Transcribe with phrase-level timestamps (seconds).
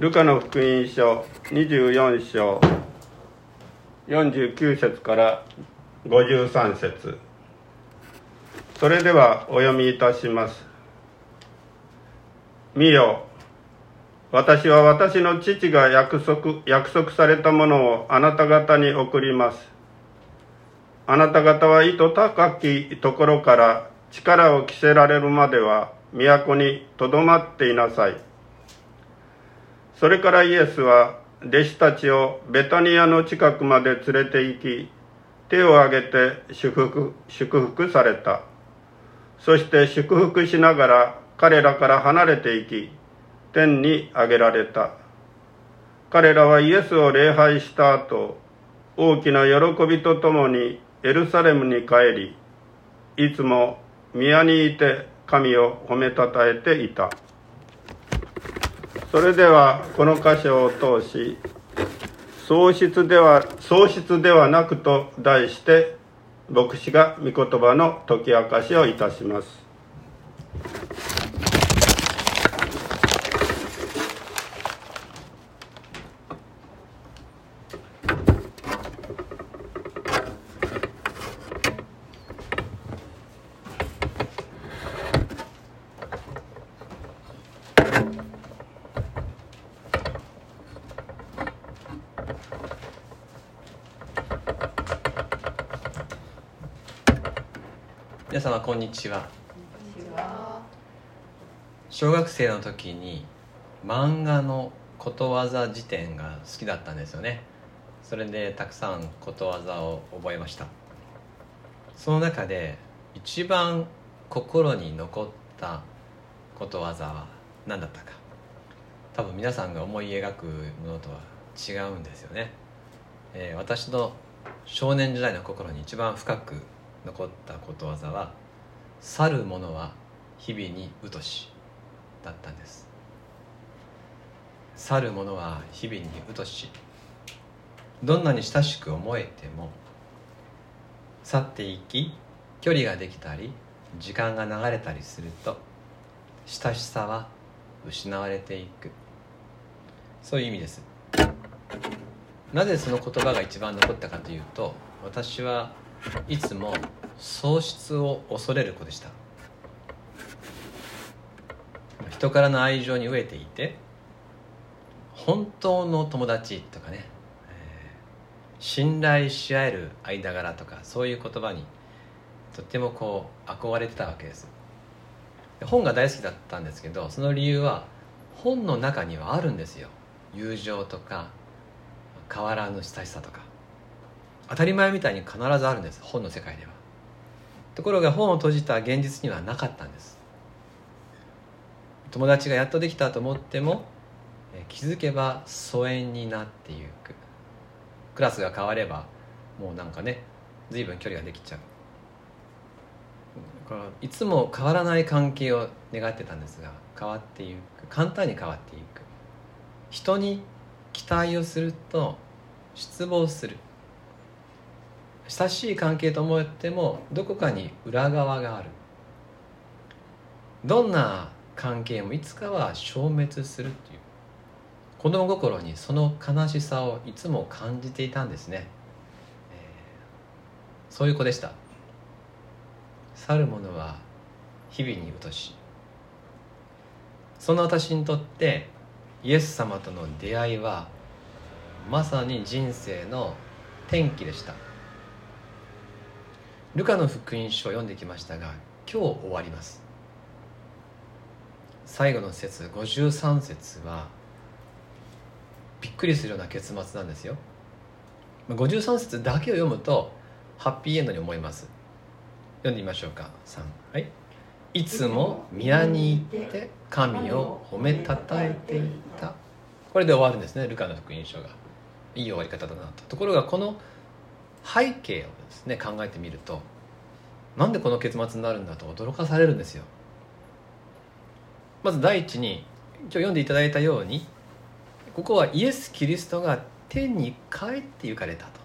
[0.00, 2.58] ルカの福音書24章
[4.08, 5.44] 49節から
[6.06, 7.18] 53節。
[8.78, 10.64] それではお読みいたします。
[12.74, 13.26] 見よ
[14.32, 19.58] 私は私の父が約束約束されたものをあなた方に送ります。
[21.06, 28.29] あなた方は意図高きところから力を着せられるまでは都にとどまっていなさい。
[30.00, 34.88] それからイエスは弟子たちをベタニアの近くまで連れて行き
[35.50, 38.40] 手を挙げて祝福祝福された。
[39.40, 42.88] そして祝福しながら彼らから離れていき
[43.52, 44.92] 天に上げられた。
[46.08, 48.38] 彼らはイエスを礼拝した後
[48.96, 51.94] 大きな喜びとともにエルサレムに帰
[53.18, 53.82] りいつも
[54.14, 57.10] 宮にいて神を褒めたたえていた。
[59.10, 61.36] それではこの箇所を通し
[62.46, 65.96] 喪失では喪失ではなくと題して
[66.48, 69.59] 牧師が御言葉の解き明かしをいたします。
[98.40, 99.28] 皆様こんにちは。
[101.90, 103.26] 小学生の時に
[103.84, 107.42] 漫画のことわざ辞典が好きだったんですよね。
[108.02, 110.64] それでたくさんことわざを覚えました。
[111.94, 112.78] その中で
[113.14, 113.86] 一番
[114.30, 115.28] 心に残っ
[115.58, 115.82] た
[116.58, 117.26] ことわざは
[117.66, 118.12] 何だったか。
[119.12, 121.20] 多分皆さんが思い描くものとは
[121.58, 122.50] 違うんですよね、
[123.34, 124.14] えー、私の
[124.64, 126.54] 少年時代の心に一番深く
[127.04, 128.32] 残ったことわざは
[129.00, 129.92] 「去る者は
[130.38, 131.50] 日々にうとし」
[132.24, 132.88] だったんです。
[134.76, 136.70] 去る者は日々にうとし
[138.02, 139.68] どんなに親しく思えても
[141.22, 142.14] 去っていき
[142.62, 143.52] 距離ができたり
[143.98, 145.58] 時間が流れたりすると
[146.46, 147.28] 親しさは
[147.86, 148.90] 失われていく。
[150.22, 150.82] そういう意味です。
[152.52, 154.74] なぜその言葉が一番残ったかというと
[155.04, 155.72] 私は
[156.26, 156.74] いつも
[157.20, 159.10] 喪失を恐れる子でした。
[162.08, 163.76] 人からの愛情に飢えていて
[165.14, 167.04] 本当の友達とかね、
[168.58, 171.64] 信頼し合える間柄とかそういう言葉に
[172.54, 174.48] とってもこう憧れてたわけです。
[175.64, 177.84] 本が大好きだったんですけどその理由は
[178.34, 179.88] 本の中にはあるんですよ。
[180.34, 181.28] 友情とか
[182.32, 183.40] 変わらぬ親しさとか。
[184.48, 186.79] 当たり前みたいに必ずあるんです本の世界では。
[187.80, 190.18] ところが本を閉じた現実にはなかったんです。
[192.10, 193.84] 友達がやっとできたと思っても
[194.68, 197.14] 気づけば疎遠になっていく。
[198.14, 199.06] クラスが変われば
[199.58, 200.22] もうなんかね
[200.68, 201.60] 随分距離ができちゃう。
[204.02, 207.86] いつも変わらない関係を願ってたんですが変わっていく。
[207.88, 209.00] 簡単に変わっていく。
[209.88, 210.42] 人に
[210.92, 212.18] 期待をすると
[212.74, 213.56] 失望する
[215.30, 218.68] 親しい関係と思ってもどこかに裏側がある。
[220.64, 224.00] どんな関係もいつかは消滅するっていう。
[224.98, 228.66] 子供心にその悲しさをいつも感じていたんですね、
[229.52, 231.52] えー、そういう子でした。
[233.14, 233.98] 去る者は
[234.68, 235.54] 日々にうとし。
[237.38, 238.68] その私にとって
[239.22, 240.88] イエス様との出会いは
[241.88, 243.34] まさに人生の
[243.86, 244.69] 転機でした。
[246.76, 248.54] ルカの福音書を読んできましたが
[248.90, 249.82] 今日終わります。
[251.84, 254.06] 最後の節53節は
[255.80, 257.36] びっくりするような結末なんですよ。
[258.48, 260.12] 53節だけを読むと
[260.58, 261.68] ハッピーエンドに思います。
[262.58, 263.30] 読んでみましょうか。
[263.46, 263.62] 3
[263.92, 264.08] はい。
[264.72, 268.82] いつも宮にいて神を褒めたたえてい
[269.20, 269.34] た。
[269.92, 271.48] これで終わるんですねルカの福音書が。
[272.14, 273.02] いい終わり方だなと。
[273.08, 273.74] ところがこの
[274.64, 276.60] 背景をですね考えてみると
[277.56, 279.82] なんでこの結末になるんだと驚かされるんですよ。
[281.82, 282.64] まず第一に
[283.00, 284.26] 今日読んでいただいたように
[285.14, 288.60] ここはイエス・キリストが天に帰って行かれたと。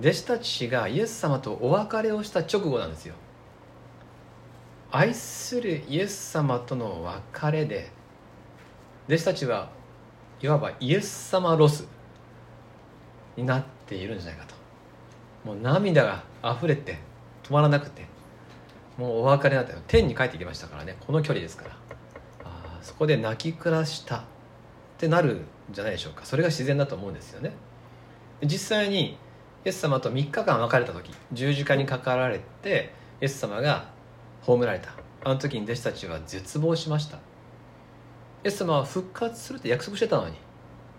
[0.00, 3.14] 弟子たちがイエス様とお別れをした直後なんですよ。
[4.90, 7.90] 愛するイエス様との別れで
[9.06, 9.70] 弟子たちは
[10.40, 11.86] いわばイエス様ロス
[13.36, 14.57] になっているんじゃないかと。
[15.44, 16.98] もう涙が溢れて
[17.44, 18.06] 止まらなくて
[18.96, 21.76] もうお別れになったよ天に帰ってきましたからねこの距離ですから。
[22.44, 24.20] あそこで泣き暮らしたっ
[24.98, 26.24] てなるんじゃないでしょうか。
[26.24, 27.52] それが自然だと思うんですよね。
[28.42, 29.16] 実際に
[29.64, 33.90] イエス様と3日間別れた時十字架にかかられてイエス様が
[34.42, 34.90] 葬られた。
[35.24, 37.16] あの時に弟子たちは絶望しました。
[37.16, 37.20] イ
[38.44, 40.36] エス様は復活するって約束してたのに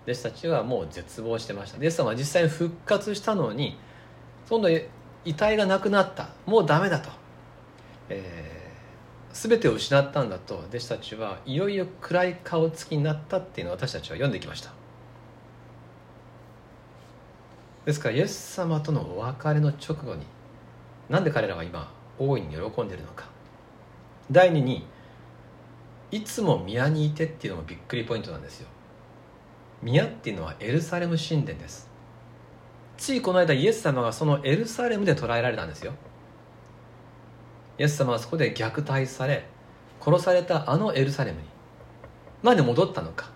[0.03, 1.83] 弟子たちはもう絶望してました。
[1.83, 3.77] イエス様は実際に復活したのに
[4.49, 4.69] 今度
[5.25, 6.29] 遺体がなくなった。
[6.47, 7.09] もうダメだと、
[8.09, 10.57] えー、全てを失ったんだと。
[10.69, 14.71] 弟子たちはいよいよ暗い顔つきになったっていうのを私たちは読んできました。
[17.85, 20.25] ですからイエス様とのお別れの直後に
[21.09, 23.25] なんで彼らは今大いに喜んでいるのか。
[24.31, 24.85] 第二に
[26.11, 28.67] いつも宮にいてっていうのもびっくりポイントなんですよ。
[29.83, 31.88] 宮っていうのはエルサレム神殿です。
[32.99, 35.93] ついこの間イエス様がそのエルサレムで捕らえられたんですよ。
[37.77, 39.45] イエス様はそこで虐待され
[40.01, 41.47] 殺されたあのエルサレムに。
[42.43, 43.31] なんで戻ったのか。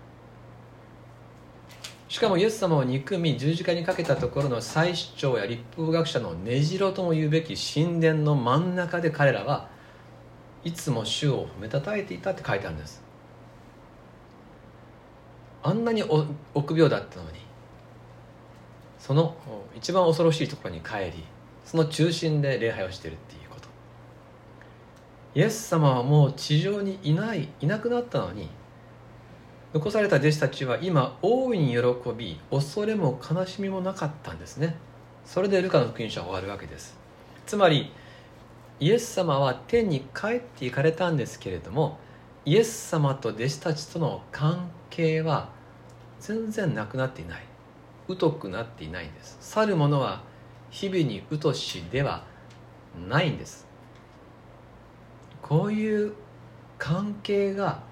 [2.08, 9.68] しかもイエス様を憎み十字架にかけたところの祭司長や立法学者の根城とも言うべき神殿の真ん中で彼らは
[10.62, 13.02] いつも主を褒めたたえていたって書いてあるんです。
[15.62, 17.43] あんなに臆病だったのに。
[19.06, 19.36] その
[19.76, 21.24] 一番恐ろしいところに帰り
[21.66, 23.68] その中心で礼拝をしているっていうこと。
[25.34, 28.48] イエス様はもう地上にいないいなくなったのに
[29.74, 31.78] 残された弟子たちは今大いに喜
[32.16, 34.74] び恐れも悲しみもなかったんですね。
[35.26, 36.96] それでルカの福音書は終わるわけです。
[37.44, 37.92] つまり
[38.80, 41.98] イエス様は天に帰って行かれたんですけれども
[42.46, 45.50] イエス様と弟子たちとの関係は
[46.20, 47.53] 全然なくなっていない。
[48.08, 49.38] 疎くなっていないんです。
[49.40, 50.22] 去る者は
[50.70, 52.24] 日々に疎しでは
[53.08, 53.66] ないんです。
[55.42, 56.14] こういう
[56.78, 57.82] 関係が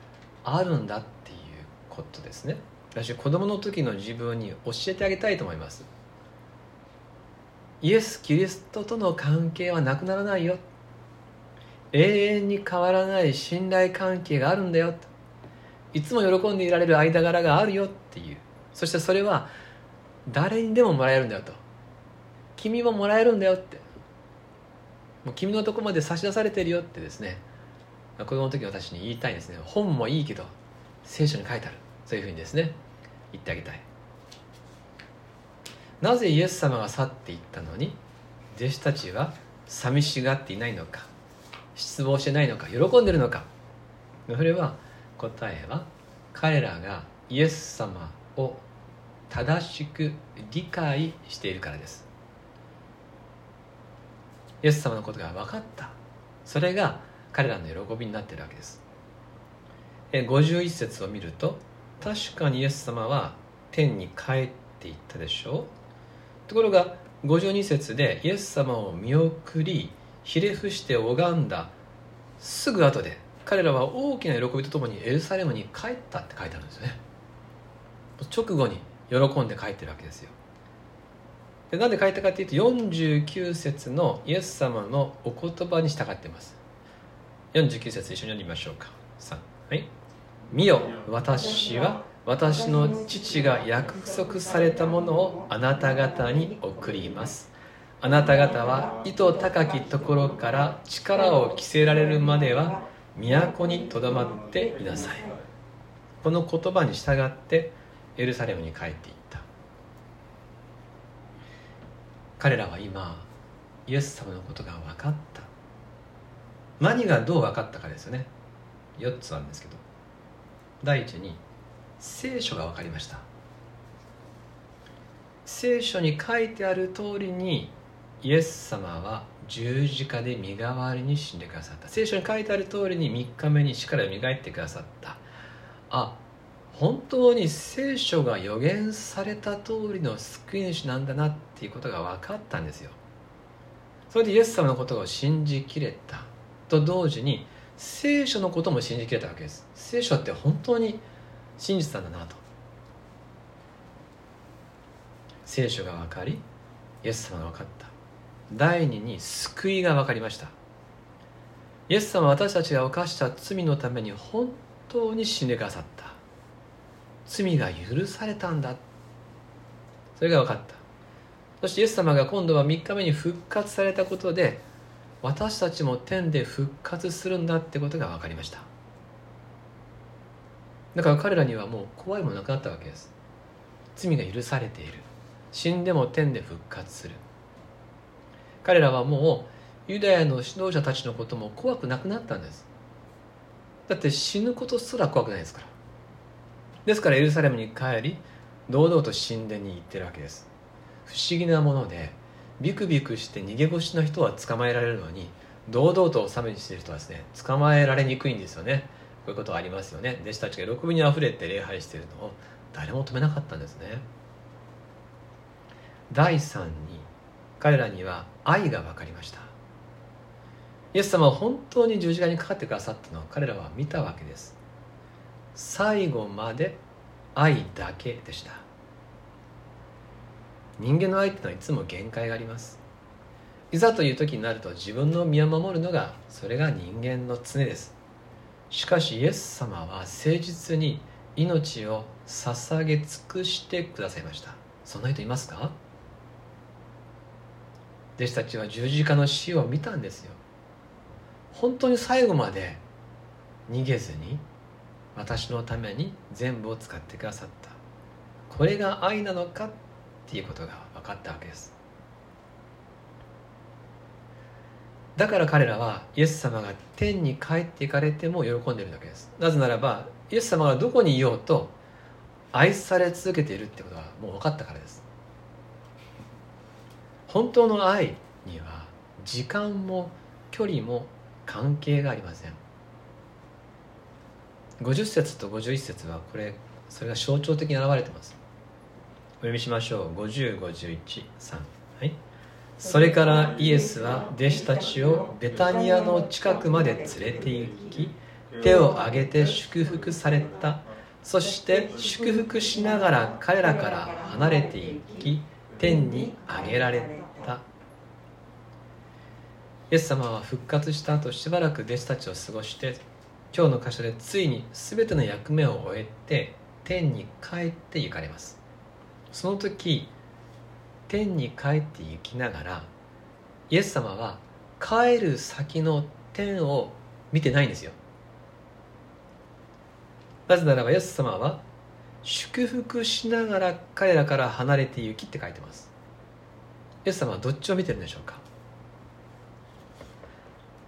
[0.44, 1.38] あるんだっていう
[1.88, 2.56] ことですね。
[2.90, 5.84] 私子供の時の自分に教えてあげたいと思います。
[7.80, 10.56] イエス・キリストとの関係はなくならないよ。
[11.92, 14.94] 永遠に変わらない信頼関係があるんだよ。
[15.92, 18.36] いつも喜んでいられる間柄があるよっていう。
[18.72, 19.48] そしてそれは
[20.30, 21.52] 誰にでももらえるんだよと。
[22.56, 23.78] 君ももらえるんだよって。
[25.24, 27.38] もう君のとこまで差し出されてるよってですね。
[28.18, 29.58] 子供の時私に言いたいんですね。
[29.64, 30.44] 本もいいけど
[31.04, 31.76] 聖書に書いてある。
[32.06, 32.72] そういうふうにですね。
[33.32, 33.80] 言ってあげたい。
[36.00, 37.94] なぜイエス様が去っていったのに
[38.56, 39.32] 弟子たちは
[39.66, 41.06] 寂しがっていないのか
[41.76, 43.44] 失望してないのか喜んでるのか。
[44.26, 44.74] それは
[45.18, 45.84] 答えは
[46.32, 48.54] 彼らがイエス様を
[49.32, 50.12] 正しく
[50.50, 52.04] 理解しているからです。
[54.62, 55.88] イエス様のことが分かった。
[56.44, 57.00] それが
[57.32, 58.82] 彼らの喜びになっているわけです。
[60.12, 61.56] 51節を見ると
[62.04, 63.32] 確かにイエス様は
[63.70, 65.64] 天に帰っていったでしょう。
[66.46, 69.90] ところが52節でイエス様を見送り
[70.24, 71.70] ひれ伏して拝んだ。
[72.38, 73.16] すぐ後で
[73.46, 77.00] 彼らは大きな喜びとともにエルサレムに帰ったって書いてあるんですね。
[78.30, 78.78] 直後に
[79.12, 80.30] 喜んで帰ってるわけですよ。
[81.70, 86.56] でなんで帰ったかっていうと49節のイエス様のお言葉に従ってます。
[87.54, 88.88] 49節一緒に読みましょうか。
[89.20, 89.36] 3
[89.70, 89.86] はい
[90.52, 97.50] 「見よ私は私の父が約束されたものをあなた方に送ります」
[98.00, 102.82] あなた方は糸高きところから力を着せられるまでは
[103.16, 105.16] 都にとどまっていなさい。
[106.24, 107.72] この言葉に従って
[108.16, 109.40] エルサレムに帰っていった。
[112.38, 113.24] 彼らは今
[113.86, 115.42] イエス様のことが分かった。
[116.80, 118.26] 何がどう分かったかですよね。
[118.98, 119.76] 4つあるんですけど。
[120.84, 121.34] 第一に
[121.98, 123.18] 聖書が分かりました。
[125.44, 127.70] 聖書に書いてある通りに
[128.22, 131.88] イエス様は十字架で身代わりに死んでくださった。
[131.88, 135.16] 聖書に書いてある通りに3日目に死から蘇ってくださった。
[135.90, 136.16] あ
[136.82, 142.90] 本当に聖書が予言された通りの救い主なんだなっていうことが分かったんですよ。
[144.10, 146.24] それでイエス様のことを信じきれた
[146.68, 147.46] と同時に
[147.76, 149.64] 聖書のことも信じきれたわけです。
[149.76, 150.98] 聖書って本当に
[151.56, 152.34] 真実なんだなと。
[155.44, 156.32] 聖書が分かり
[157.04, 157.86] イエス様が分かった。
[158.54, 160.48] 第二に救いが分かりました。
[161.88, 164.48] イエス様は私たちが犯した罪のために本
[164.88, 166.11] 当に死んでくださった。
[167.26, 168.74] 罪が許されたんだ。
[170.16, 170.74] それが分かった。
[171.60, 174.58] そしてイエス様が今度は3日目に復活されたことで
[175.22, 178.58] 私たちも天で復活するんだってことが分かりました。
[180.94, 183.12] だから彼らにはもう怖いもなくなったわけです。
[183.94, 184.94] 罪が許されている。
[185.52, 187.14] 死んでも天で復活する。
[188.64, 189.46] 彼らはも
[189.88, 192.66] うユダヤの指導者たちのことも怖くなくなったんです。
[193.88, 195.71] だって死ぬことすら怖くないですから。
[196.84, 198.16] ですからエルサレムに帰り
[198.68, 200.48] 堂々と神殿に行ってるわけです。
[201.04, 202.10] 不思議なもので
[202.60, 205.28] ビクビクして逃げ腰の人は捕まえられるのに
[205.68, 208.84] 堂々と納めにしてる人はですね捕まえられにくいんですよね。
[209.24, 210.20] こういうことはありますよね。
[210.22, 212.32] 弟子たちが喜びにあふれて礼拝しているのを
[212.72, 214.00] 誰も止めなかったんですね。
[216.12, 216.72] 第3に
[217.60, 219.40] 彼らには愛が分かりました。
[220.94, 224.61] イエス様は本当に十字架にかかってくださったのを彼らは見たわけです。
[225.54, 226.76] 最後まで
[227.34, 228.52] 愛だけでした。
[230.78, 232.78] 人間の愛ってのはいつも限界があります。
[233.70, 237.94] いざという時になると自分の身を守るのがそれが人間の常です。
[238.70, 241.00] しかしイエス様は誠実に
[241.36, 244.54] 命を捧げ尽くしてくださいました。
[244.84, 245.70] そんな人いますか？
[248.16, 250.32] 弟子たちは十字架の死を見たんですよ。
[251.52, 252.76] 本当に最後まで
[253.70, 254.38] 逃げずに
[255.16, 257.70] 私のために全部を使ってくださった。
[258.56, 259.70] これが愛なのかっ
[260.26, 261.72] ていうことが分かったわけです。
[265.16, 269.30] だから彼らはイエス様が天に帰っていかれても喜んでいるわけです。
[269.38, 271.68] なぜならばイエス様がどこにいようと
[272.52, 275.02] 愛され続けているってことはもう分かったからです。
[277.28, 278.14] 本当の愛
[278.46, 278.84] には
[279.24, 280.10] 時間も
[280.50, 281.06] 距離も
[281.46, 282.61] 関係がありません。
[284.82, 286.54] 50節と51節はこれ
[286.88, 288.34] それが象徴的に表れてます。
[289.32, 290.14] お読みしましょう。
[290.14, 290.98] 5051
[291.38, 292.12] 3はい。
[292.78, 298.10] それからイエスは弟子たちをベタニアの近くまで連れて行き
[298.62, 300.80] 手を挙げて祝福された。
[301.22, 305.40] そして祝福しながら彼らから離れていき
[305.78, 306.34] 天に
[306.64, 307.02] 上げられ
[307.46, 307.60] た。
[309.90, 312.96] イエス様は復活した後しばらく弟子たちを過ごして
[313.54, 316.54] 今日の箇所でついに全ての役目を終えて
[316.84, 318.58] 天に帰って行かれます。
[319.30, 320.08] その時
[321.06, 322.84] 天に帰って行きながら
[323.68, 324.38] イエス様は
[324.80, 326.92] 帰る先の天を
[327.30, 327.92] 見てないんですよ。
[330.48, 331.60] なぜならばイエス様は
[332.22, 335.90] 祝福しながら彼らから離れて行きって書いてます。
[337.04, 338.36] イエス様はどっちを見てるんでしょうか。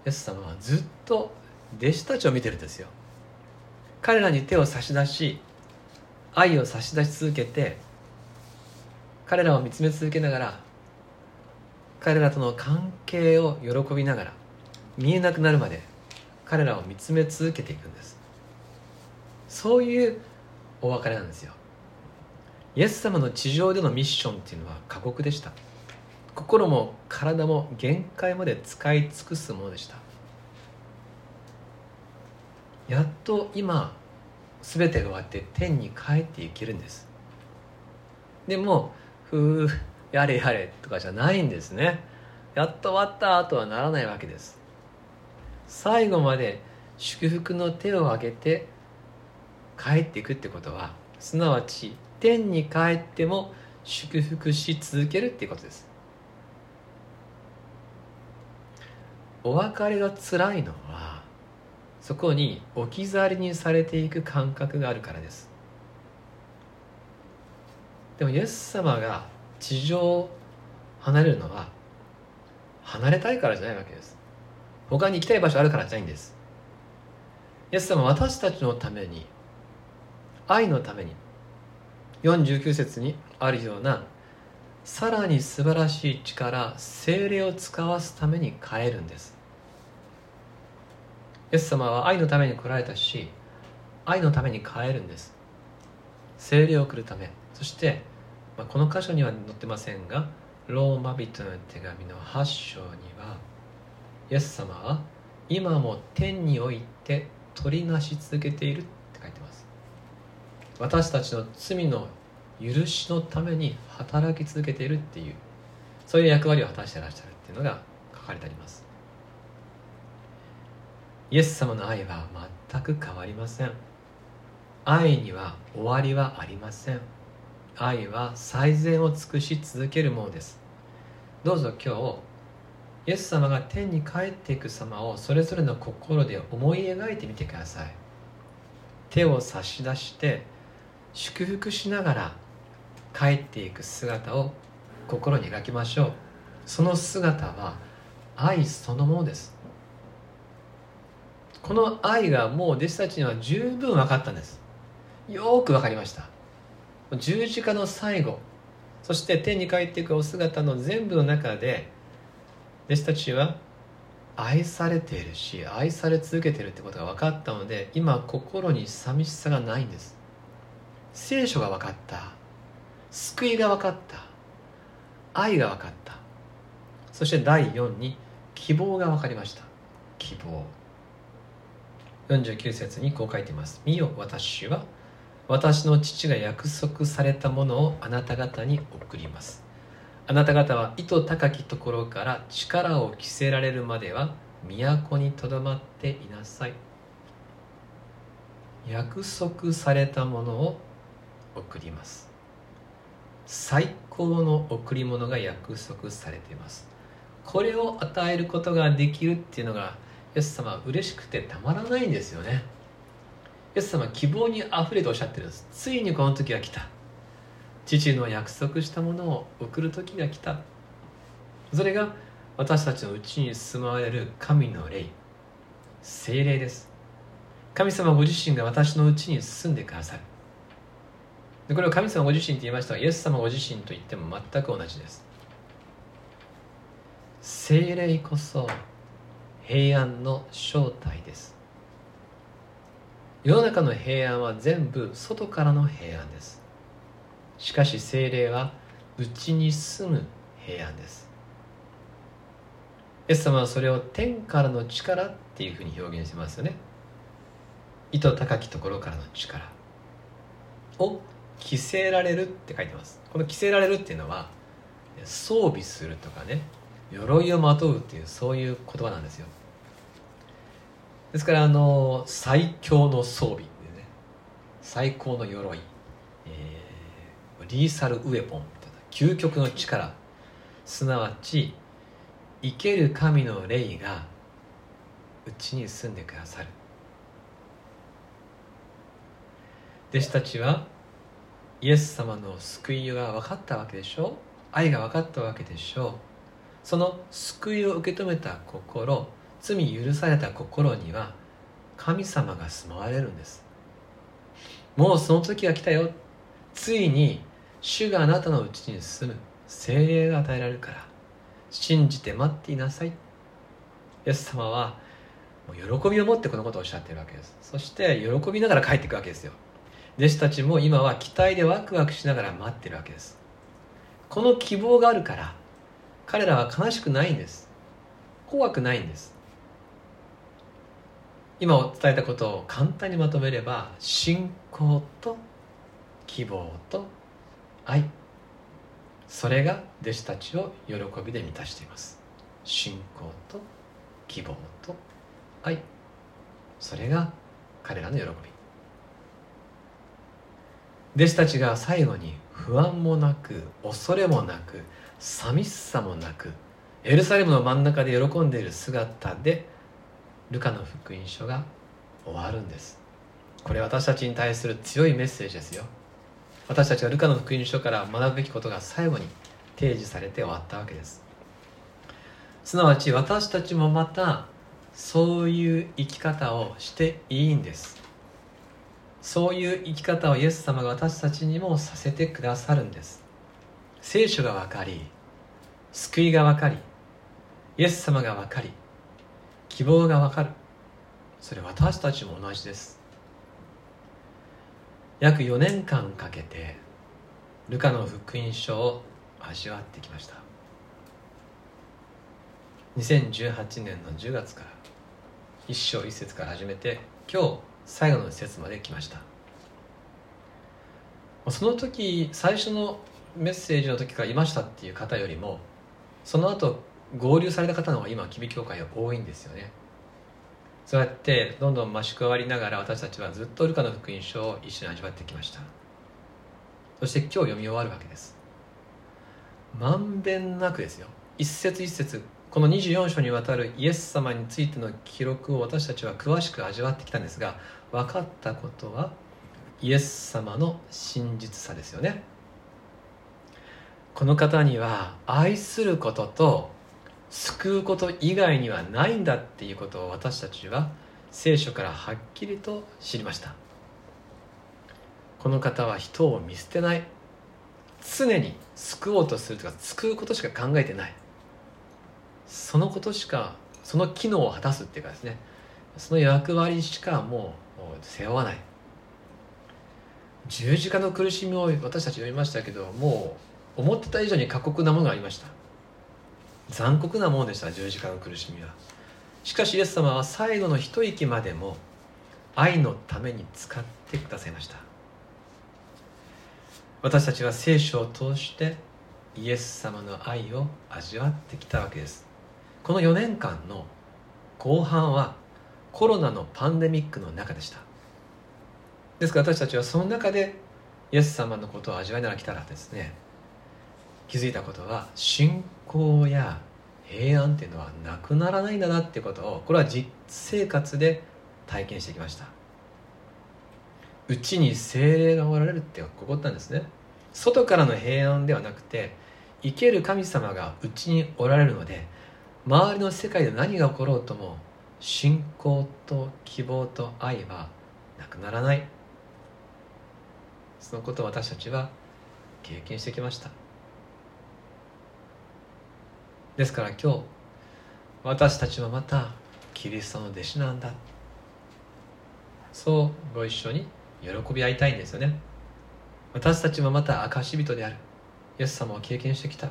[0.07, 1.31] イエス様はずっと
[1.79, 2.89] 弟子たちを見てるんですよ。
[4.03, 5.39] 彼らに手を差し出し
[6.35, 7.79] 愛を差し出し続けて
[9.27, 10.61] 彼らを見つめ続けながら
[12.01, 14.33] 彼らとの関係を喜びながら
[14.99, 15.81] 見えなくなるまで
[16.45, 18.19] 彼らを見つめ続けていくんです。
[19.49, 20.21] そういう
[20.83, 21.53] お別れなんですよ。
[22.77, 25.53] イエス様の地上でのミッションっていうのは過酷でした。
[26.35, 29.97] 心も体も限界まで使い尽くすものでした。
[32.89, 33.97] やっと今
[34.63, 37.09] 全てが終わって天に帰っていけるんです。
[38.47, 38.93] でも
[39.25, 39.69] ふう
[40.13, 42.01] やれやれとかじゃないんですね。
[42.55, 44.59] やっと終わったとはならないわけです。
[45.67, 46.61] 最後まで
[46.99, 48.69] 祝福の手を挙げて
[49.79, 55.87] 帰っていくってことはすなわち天に帰っても祝福し続けるっていうことです。
[59.43, 61.14] お別れが辛いのは
[62.05, 65.49] そこに置き去りにされていく感覚があるからです。
[68.19, 69.27] でもイエス様が
[69.59, 70.31] 地上を
[71.01, 71.71] 離れるのは
[72.83, 74.19] 離れたいからじゃないわけです。
[74.91, 76.37] 他に行きたい場所あるからじゃないんです。
[77.73, 79.25] イエス様は私たちのために
[80.47, 81.13] 愛のために
[82.23, 84.05] 49節にあるような
[84.85, 89.34] さらに素晴らしい力精霊を使わすために変えるんです。
[91.55, 93.29] イエス様は愛のために来られたし
[94.05, 95.33] 愛のために変えるんです。
[96.37, 97.31] 精霊を送るため。
[97.53, 98.03] そして、
[98.59, 100.29] まあ、この箇所には載ってませんが
[100.67, 103.37] ローマ人の手紙の8章には
[104.33, 105.01] イエス様は
[105.49, 108.83] 今も天において取りなし続けているっ
[109.13, 109.65] て書いてます。
[110.81, 112.09] 私たちの罪の
[112.61, 115.37] 許しのために働き続けているっていう
[116.05, 117.81] そういう役割を果たしてらっしゃるっていうのが
[118.13, 118.84] 書かれてあります。
[121.31, 122.27] イエス様の愛は
[122.71, 123.73] 全く変わりません。
[124.85, 127.01] 愛には終わりはありません。
[127.77, 130.61] 愛は最善を尽くし続けるものです。
[131.43, 132.17] どうぞ今日
[133.07, 137.95] イエス様が天に帰っていく様をそれぞれの心で思い描いてみてください。
[139.09, 140.43] 手を差し出して
[141.15, 142.33] 祝福しながら
[143.19, 144.53] 帰っていく姿を
[145.09, 146.13] 心に描きましょう。
[146.67, 147.77] その姿は
[148.37, 149.54] 愛そのものです。
[151.65, 154.61] この愛がもう弟子たちには十分分かったんです。
[155.31, 156.29] よく分かりました。
[157.17, 158.39] 十字架の最後。
[159.03, 161.89] そして天に帰っていくお姿の全部の中で
[162.85, 163.57] 弟子たちは
[164.37, 170.19] 愛されているし愛され続けているってことが分かったので今心に寂しさがないんです。
[171.15, 172.33] 聖書が分かった。
[173.11, 174.27] 救いが分かった。
[175.33, 176.15] 愛が分かった。
[177.11, 178.19] そして第4に
[178.55, 179.63] 希望が分かりました。
[180.19, 180.84] 希望。
[182.29, 184.85] 49節にこう書いています「見よ私は
[185.47, 189.63] 私の父が約束されたものをあなた方に送ります。
[190.27, 194.35] あなた方は糸高きところから力を着せられるまでは
[194.67, 196.73] 都にとどまっていなさい。
[198.89, 200.81] 約束されたものを
[201.55, 202.31] 送ります。
[203.45, 206.89] 最高の贈り物が約束されています。
[207.45, 209.99] これを与えることができるっていうのが
[210.35, 212.65] イエス様嬉しくてたまらないんですよね。
[213.75, 215.67] イエス様は希望にあふれておっしゃってるんです。
[215.73, 216.87] ついにこの時が来た。
[217.87, 220.61] 父の約束したものを送る時が来た。
[221.73, 222.15] それが
[222.57, 225.07] 私たちのうちに住まわれる神の霊。
[226.03, 226.89] 精霊です。
[227.75, 230.21] 神様ご自身が私のうちに住んでくださる。
[231.69, 235.25] でこれを神様ご自身と言いましたがイエス様ご自身と言っても全く同じです。
[237.41, 238.67] 精霊こそ
[239.67, 241.57] 平安の正体です。
[243.45, 246.63] 世の中の平安は全部外からの平安です。
[247.57, 248.75] しかし精霊は
[249.17, 250.27] 内に住む
[250.67, 251.31] 平安です。
[253.27, 256.75] イエス様はそれを天からの力っていうふうに表現してますよね。
[258.13, 259.73] 意図高きところからの力。
[260.99, 261.21] を
[261.59, 263.19] 着せられるって書いてます。
[263.33, 264.51] この着せられるっていうのは
[265.25, 266.61] 装備するとかね。
[267.15, 269.47] 鎧をまとうっていうそういう言葉なんですよ。
[271.33, 273.69] ですからあの最強の装備でね
[274.83, 275.81] 最高の鎧、
[276.47, 280.15] えー、リーサルウェポンみたいな究極の力。
[280.85, 281.75] すなわち
[282.61, 284.27] 生ける神の霊が
[285.47, 286.69] うちに住んでくださる。
[290.11, 290.87] 弟子たちは
[291.81, 294.33] イエス様の救いが分かったわけでしょう。
[294.73, 296.34] 愛が分かったわけでしょう。
[296.85, 299.27] その救いを受け止めた心
[299.61, 301.33] 罪許された心には
[301.97, 303.65] 神様が住まわれるんです。
[304.95, 306.11] もうその時が来たよ。
[306.75, 307.41] ついに
[307.81, 311.07] 主があなたのうちに住む精霊が与えられるから
[311.71, 313.09] 信じて待っていなさい。
[313.09, 313.13] イ
[314.27, 314.99] エス様は
[315.67, 317.57] もう喜びを持ってこのことをおっしゃってるわけです。
[317.63, 319.53] そして喜びながら帰っていくわけですよ。
[320.19, 323.39] 弟子たちも今は期待でワクワクしながら待ってるわけです。
[324.29, 325.55] この希望があるから
[326.27, 327.69] 彼らは悲しくないんです。
[328.47, 329.35] 怖くないんです。
[331.61, 335.37] 今お伝えたことを簡単にまとめれば信仰と
[336.27, 337.07] 希望と
[337.87, 338.05] 愛。
[339.29, 342.21] それが弟子たちを喜びで満たしています。
[342.65, 343.61] 信仰と
[344.27, 344.95] 希望と
[345.63, 345.81] 愛。
[346.81, 347.33] それが
[347.83, 348.31] 彼らの喜び。
[351.17, 354.83] 弟子たちが最後に不安もなく恐れもなく
[355.25, 356.53] 寂しさもなく
[357.03, 359.65] エルサレムの真ん中で喜んでいる姿で
[360.51, 361.65] ルカの福音書が
[362.27, 362.99] 終わるんです。
[363.63, 365.85] これ私たちに対する強いメッセージですよ。
[366.69, 369.25] 私たちがルカの福音書から学ぶべきことが最後に
[369.77, 371.25] 提示されて終わったわけです。
[372.63, 374.45] すなわち私たちもまた
[374.93, 377.99] そういう生き方をしていいんです。
[379.23, 383.25] そういう生き方をイエス様が私たちにもさせてくださるんです。
[384.03, 385.14] 聖書が分かり
[385.95, 386.77] 救いが分かり
[387.79, 388.73] イエス様が分かり
[389.69, 390.51] 希望がわかる。
[391.41, 392.99] それ私たちも同じです。
[395.21, 396.75] 約4年間かけて
[397.69, 399.03] ルカの福音書を
[399.41, 400.35] 味わってきました。
[402.99, 404.67] 2018年の10月から
[405.69, 406.99] 一章一節から始めて
[407.33, 409.21] 今日最後の節まで来ました。
[411.53, 412.99] その時最初の
[413.37, 415.61] メッセージの時からいましたっていう方よりも
[416.25, 416.81] その後
[417.17, 419.71] 合流された方の方が今吉備教会は多いんですよね。
[420.87, 425.61] そうやってどんどん増し加わりながら私たちはずっとルカの福音書を一緒に味わってきました。
[427.01, 428.37] そして今日読み終わるわけです。
[429.79, 431.07] まんべんなくですよ。
[431.39, 437.59] 一節一節この24章にわたるイエス様についての記録を私たちは詳しく味わってきたんですが
[437.91, 439.13] 分かったことは
[439.83, 442.23] イエス様の真実さですよね。
[444.15, 446.71] この方には愛することと
[447.31, 450.91] 救うこと以外にはないんだっていうことを私たちは
[451.33, 453.55] 聖書からはっきりと知りました。
[455.41, 457.03] この方は人を見捨てない。
[458.17, 461.15] 常に救おうとするとか救うことしか考えてない。
[462.47, 465.39] そのことしかその機能を果たすっていうかですね。
[465.97, 468.59] その役割しかもう背負わない。
[470.47, 475.47] 十字架の苦しみを私たち読みましたけどもう思ってた以上に過酷なものがありました。
[476.69, 478.69] 残酷なものでした十字架の苦しみは。
[479.43, 481.77] しかしイエス様は最後の一息までも
[482.57, 484.77] 愛のために使ってくださいました。
[487.03, 488.77] 私たちは聖書を通して
[489.37, 492.25] イエス様の愛を味わってきたわけです。
[492.83, 493.85] この4年間の
[494.59, 495.35] 後半は
[495.93, 497.79] コロナのパンデミックの中でした。
[499.19, 500.55] ですから私たちはその中で
[501.13, 503.13] イエス様のことを味わいながら来たらですね
[504.35, 506.61] 気づいたことは信仰や
[507.05, 511.23] 平安っていうのはなくならないんだなっていうことをこれは実生活で
[511.69, 512.47] 体験してきました。
[514.27, 516.83] うちに精霊がおられるってここったんですね。
[517.33, 519.15] 外からの平安ではなくて
[519.63, 522.05] 生ける神様がうちにおられるので
[522.67, 524.59] 周りの世界で何が起ころうとも
[524.99, 527.69] 信仰と希望と愛は
[528.19, 528.85] なくならない。
[530.81, 531.89] そのことを私たちは
[532.65, 533.64] 経験してきました。
[536.57, 537.21] ですから今日
[538.23, 539.31] 私たちはまた
[539.75, 540.93] キリストの弟子なんだ。
[542.73, 543.87] そうご一緒に
[544.23, 545.37] 喜び合いたいんですよね。
[546.33, 547.97] 私たちもまた証人である。
[548.59, 549.67] イエス様を経験してきた。
[549.67, 549.71] イ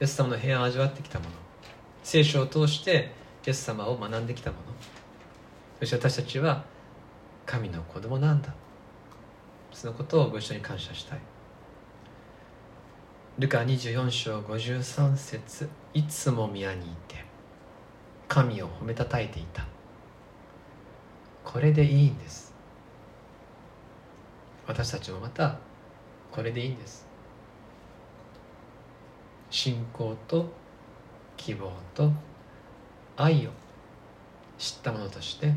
[0.00, 1.30] エス様の平安を味わってきたもの。
[2.02, 3.10] 聖書を通して
[3.46, 4.62] イエス様を学んできたもの。
[5.80, 6.62] そして私たちは
[7.46, 8.52] 神の子供なんだ。
[9.72, 11.31] そのことをご一緒に感謝したい。
[13.38, 17.24] ルカ24章53節いつも宮にいて
[18.28, 19.64] 神を褒めたたえていた。
[21.42, 22.52] これでいいんです。
[24.66, 25.56] 私たちもまた
[26.30, 27.06] これでいいんです。
[29.48, 30.52] 信仰と
[31.38, 32.12] 希望と
[33.16, 33.50] 愛を
[34.58, 35.54] 知ったものとして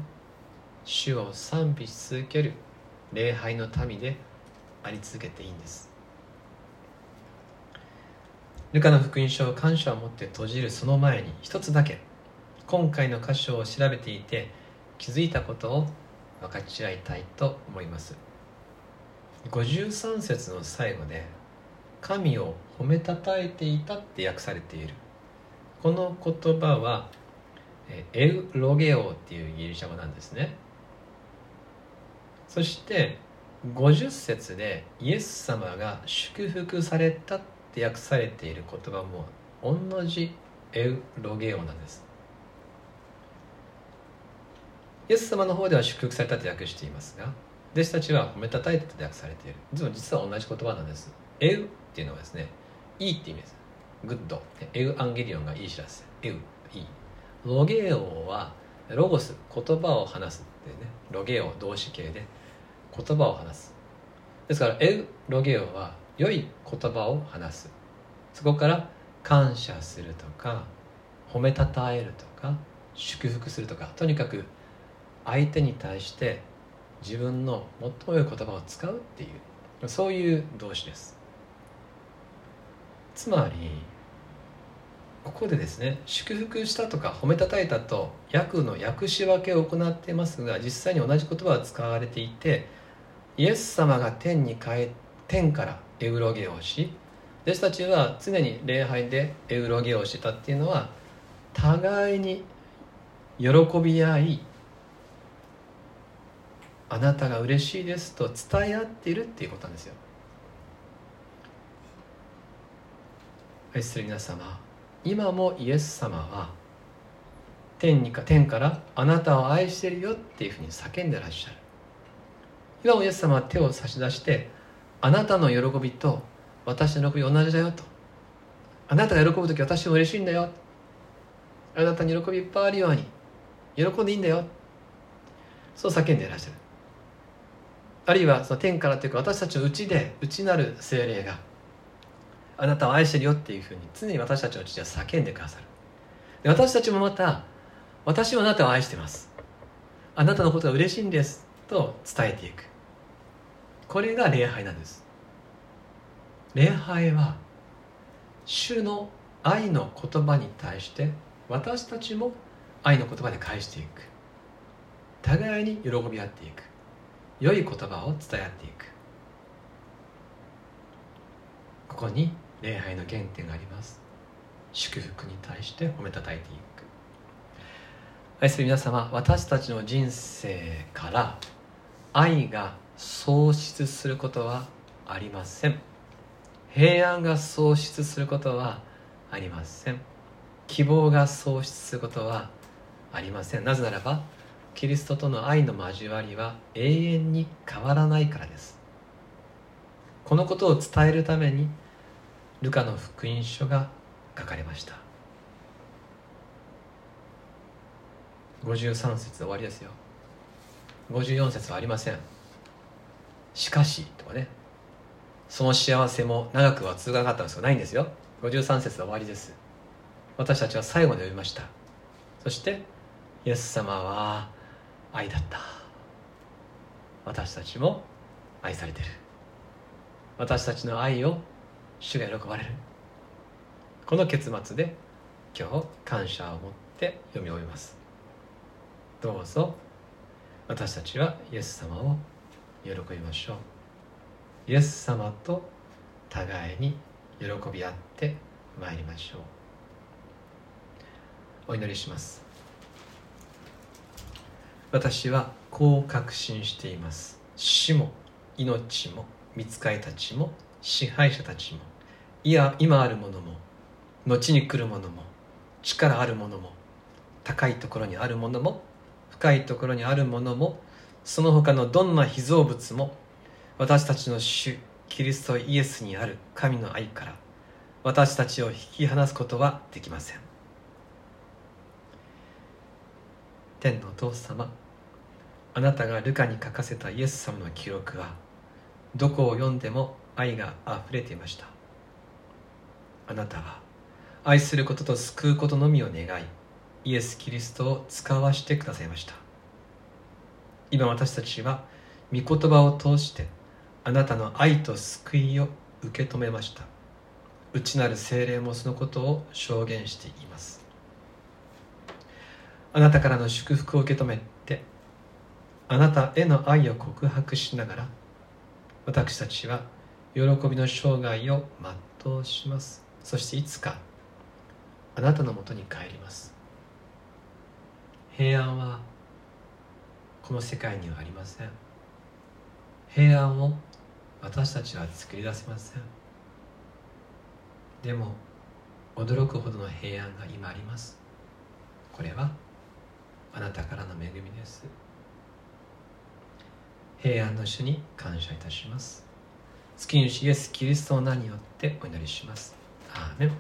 [0.86, 2.54] 主を賛美し続ける
[3.12, 4.16] 礼拝の民で
[4.82, 5.95] あり続けていいんです。
[8.74, 12.00] ルカの福音書を感謝を持って閉じるその前に一つだけ
[12.68, 14.50] 今回の箇所を調べていて
[14.98, 15.88] 気づいたことを
[16.42, 18.16] 分かち合いたいと思います。
[19.52, 21.26] 53節の最後で
[22.02, 24.94] 「神を褒めたたえていた」って訳されている。
[25.82, 27.10] この言葉は
[28.14, 30.56] エウロゲオっていうギリシャ語なんですね。
[32.48, 33.18] そして
[33.74, 37.42] 50節でイエス様が祝福されたっ
[37.76, 39.26] て訳されている言葉も
[39.62, 40.32] 同じ
[40.74, 42.04] εὐλογέω なんです。
[45.08, 47.32] イエス様の方では祝福されたと訳していますが
[47.74, 49.58] 弟子たちは褒めたたえてと訳されている。
[49.74, 51.14] でも実は同じ言葉なんです。
[51.40, 52.48] εὖ っていうのはですね
[52.98, 53.56] いいって意味です。
[54.06, 56.34] Good。εὐαγγέλιον がいい知らせ εὖ
[56.74, 56.88] いい
[57.44, 58.54] λογέω は
[58.90, 60.90] λόγος 言葉を話すってね。
[61.12, 62.26] λογέω 動詞形で
[62.96, 63.76] 言葉を話す。
[64.48, 67.72] ですからエウロゲオは良い言葉を話す。
[68.34, 68.90] そこから
[69.24, 70.64] 感謝するとか
[71.32, 72.56] 褒めたたえるとか
[72.94, 74.46] 祝福するとかとにかく
[75.26, 76.42] 相手に対して
[77.02, 79.28] 自分の最も良い言葉を使うってい
[79.84, 81.18] うそういう動詞です。
[83.14, 83.70] つまり
[85.24, 92.68] ここでですね祝福したとか褒めたたえたと訳の訳し分けを行っていますが実際に同じ言葉が使われていて
[93.38, 94.90] イエス様が天に帰
[95.28, 96.92] 天からエウロゲをし
[97.46, 100.90] 弟子たちは常に礼拝でエウロゲをしたっていうのは
[101.54, 102.44] 互いに
[103.38, 103.50] 喜
[103.84, 104.40] び合い
[106.90, 109.94] あなたが嬉しいですと伝え合っているっていうことなんですよ。
[113.74, 114.60] 愛する皆様。
[115.04, 116.50] 今もイエス様は
[117.78, 121.56] 天にか天からあなたを愛してるよっていうふうに叫んでらっしゃる。
[122.84, 124.50] 今もイエス様は手を差し出して
[125.06, 126.20] あなたの喜びと
[126.66, 127.84] 私の喜び同じだよと。
[128.88, 130.50] あなたが喜ぶ時私も嬉しいんだよ。
[131.76, 133.04] あなたに喜びいっぱいあるように
[133.76, 134.44] 喜んでいいんだよ。
[135.76, 136.54] そう叫んでいらっしゃる。
[138.08, 141.38] あるいはその天からというか私たちのうちで内なる精霊が
[142.58, 145.66] あなたを愛してるよっていうふうに常に私たちのうちでは叫んでくださる。
[146.42, 147.44] で私たちもまた
[148.06, 149.30] 私はあなたを愛してます。
[150.16, 152.75] あなたのことが嬉しいんですと伝えていく。
[153.88, 155.04] これが礼拝なんです。
[156.54, 157.36] 礼拝は
[158.46, 159.10] 主の
[159.44, 161.12] 愛の言葉に対して
[161.50, 162.32] 私たちも
[162.84, 164.02] 愛の言葉で返していく。
[165.22, 166.64] 互いに喜び合っていく。
[167.40, 168.86] 良い言葉を伝え合っていく。
[171.90, 174.00] ここに礼拝の原点があります。
[174.72, 176.46] 祝福に対して褒めたたえてい
[176.76, 176.84] く。
[178.42, 181.40] 愛する皆様私たちの人生から
[182.14, 184.68] 愛が喪失することは
[185.06, 185.80] ありません。
[186.70, 188.82] 平安が喪失することは
[189.32, 190.00] ありません。
[190.68, 192.50] 希望が喪失することは
[193.12, 193.64] ありません。
[193.64, 194.24] なぜならば
[194.74, 198.78] キリストとの愛の交わりは永遠に変わらないからです。
[200.24, 201.68] このことを伝えるために
[202.62, 203.90] ルカの福音書が
[204.38, 204.96] 書かれました。
[208.66, 209.92] 53節終わりですよ。
[211.12, 212.35] 54節はありません。
[213.56, 214.48] しかしとかね。
[215.48, 218.08] その幸せも長くは続かなかったんですがないんですよ。
[218.44, 219.56] 53節は終わりです。
[220.38, 221.64] 私たちは最後に読みました。
[222.44, 222.82] そして
[223.46, 224.50] イエス様は
[225.14, 225.60] 愛だった。
[227.24, 228.04] 私たちも
[228.62, 229.08] 愛されてる。
[230.38, 231.38] 私たちの愛を
[232.00, 232.72] 主が喜ばれる。
[234.06, 234.94] この結末で
[235.58, 236.60] 今日感謝を持っ
[237.00, 237.96] て読み終えます。
[239.22, 239.74] どうぞ
[240.68, 242.18] 私たちはイエス様を
[242.86, 243.58] 喜びましょう。
[244.72, 245.68] イエス様と
[246.30, 246.96] 互いに
[247.40, 248.36] 喜び合って
[248.80, 249.42] まいりましょう。
[251.70, 252.44] お祈りします。
[254.92, 257.42] 私はこう確信しています。
[257.56, 258.12] 死も
[258.56, 261.80] 命も見つかりたちも支配者たちも
[262.44, 263.58] いや今あるものも
[264.28, 265.24] 後に来るものも
[265.82, 266.74] 力あるものも
[267.44, 268.84] 高いところにあるものも
[269.32, 270.80] 深いところにあるものも
[271.26, 273.16] その他のどんな被造物も
[273.80, 274.78] 私たちの主
[275.10, 277.36] キリストイエスにある神の愛から
[278.04, 280.40] 私たちを引き離すことはできません。
[283.80, 284.72] 天のお父様
[285.74, 288.36] あなたがルカに書かせたイエス様の記録は
[289.16, 291.66] どこを読んでも愛があふれていました。
[293.28, 293.80] あなたは
[294.44, 296.44] 愛することと救うことのみを願い
[297.04, 299.45] イエス・キリストを使わしてくださいました。
[300.92, 301.84] 今私たちは
[302.34, 303.48] 御言葉を通して
[304.04, 305.68] あなたの愛と救いを
[306.04, 306.84] 受け止めました。
[307.74, 310.86] 内なる精霊もそのことを証言しています。
[312.94, 314.82] あなたからの祝福を受け止めて
[315.90, 318.08] あなたへの愛を告白しながら
[319.06, 319.82] 私たちは
[320.34, 321.66] 喜びの生涯を
[322.24, 323.04] 全うします。
[323.24, 323.98] そしていつか
[325.16, 326.54] あなたのもとに帰ります。
[328.38, 329.00] 平安は
[330.48, 331.70] この世界にはありません。
[333.10, 333.74] 平安を
[334.44, 336.02] 私たちは作り出せません。
[338.04, 338.36] でも
[339.16, 341.18] 驚くほどの平安が今あります。
[342.14, 342.52] これは
[343.56, 344.86] あなたからの恵みです。
[347.18, 349.26] 平安の主に感謝いたします。
[349.98, 352.76] 月主イエス・キリストの名によってお祈りします。
[353.12, 353.52] アーメン。